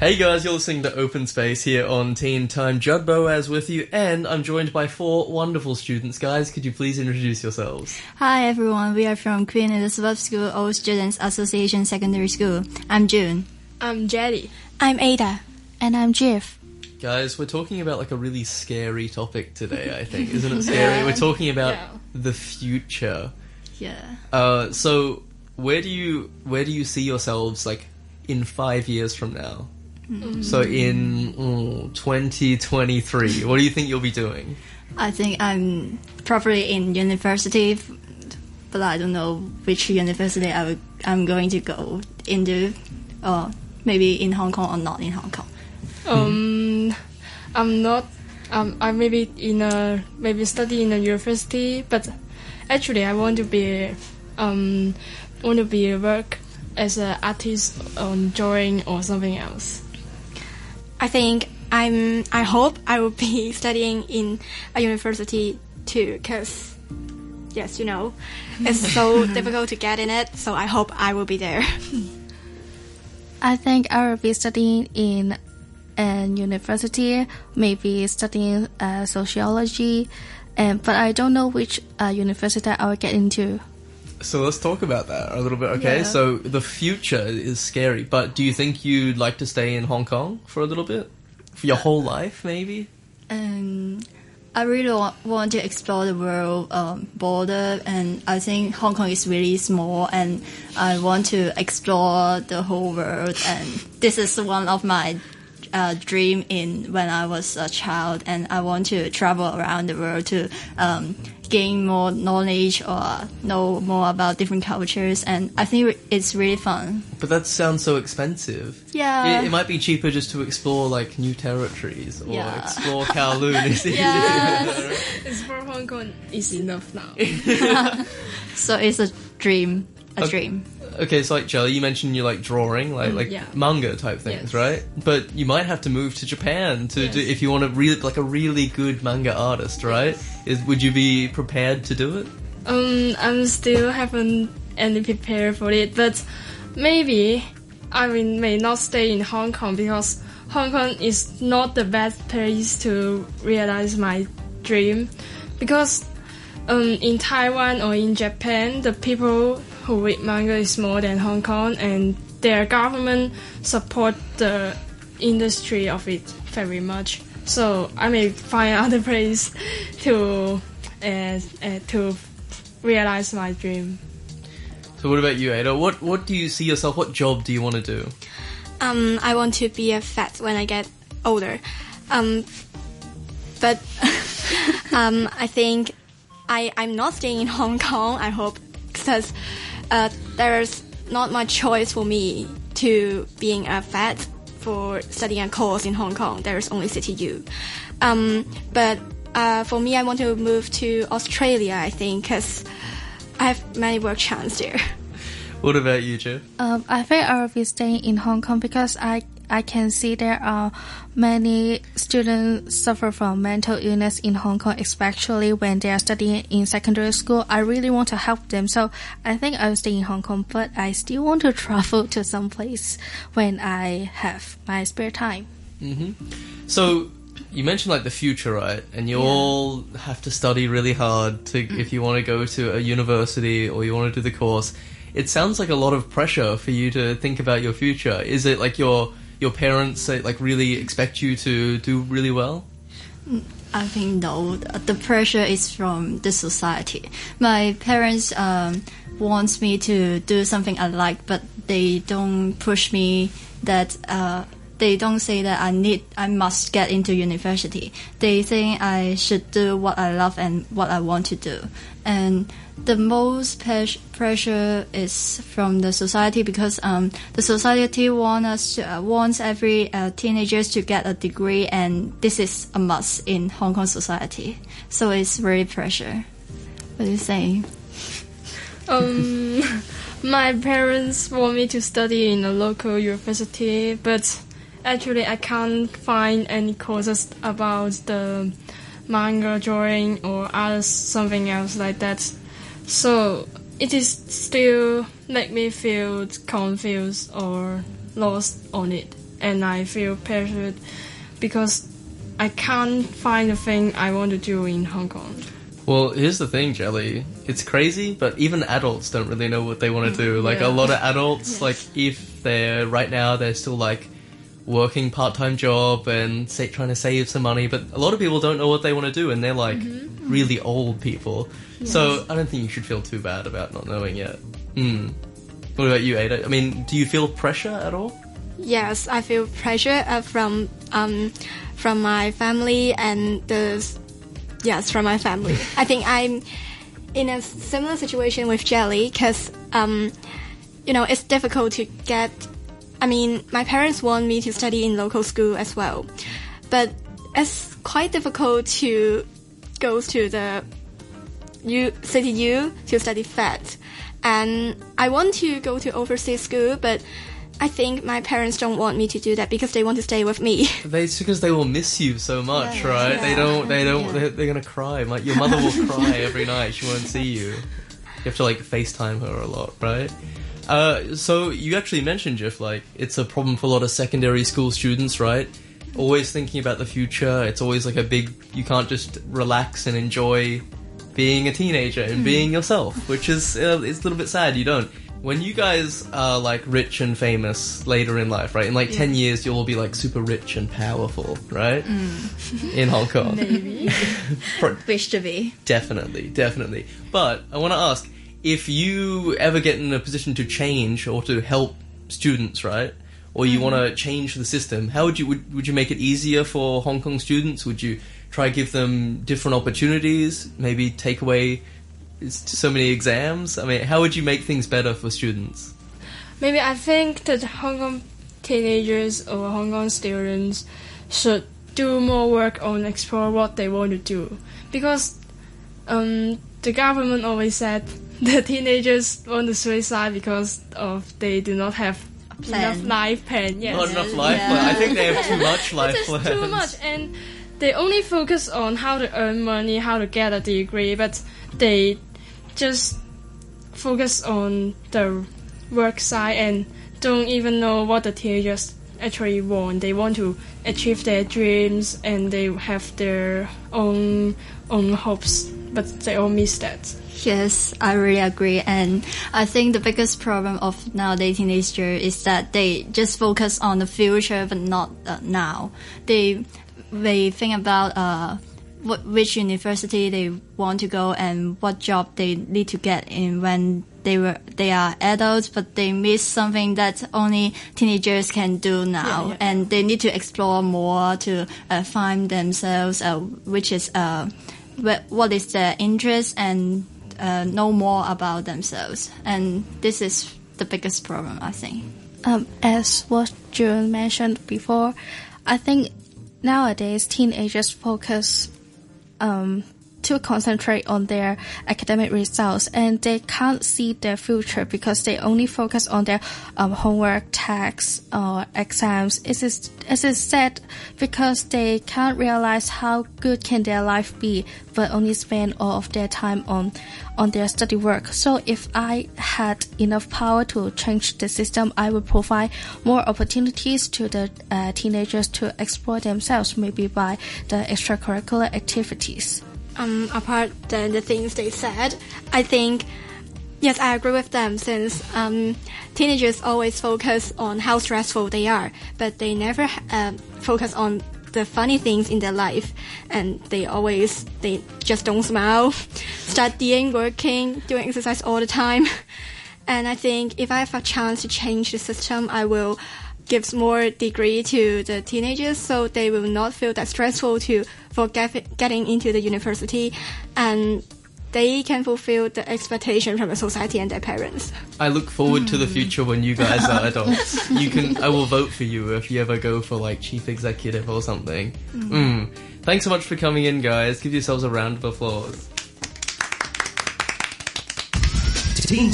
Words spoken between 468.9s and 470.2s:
which university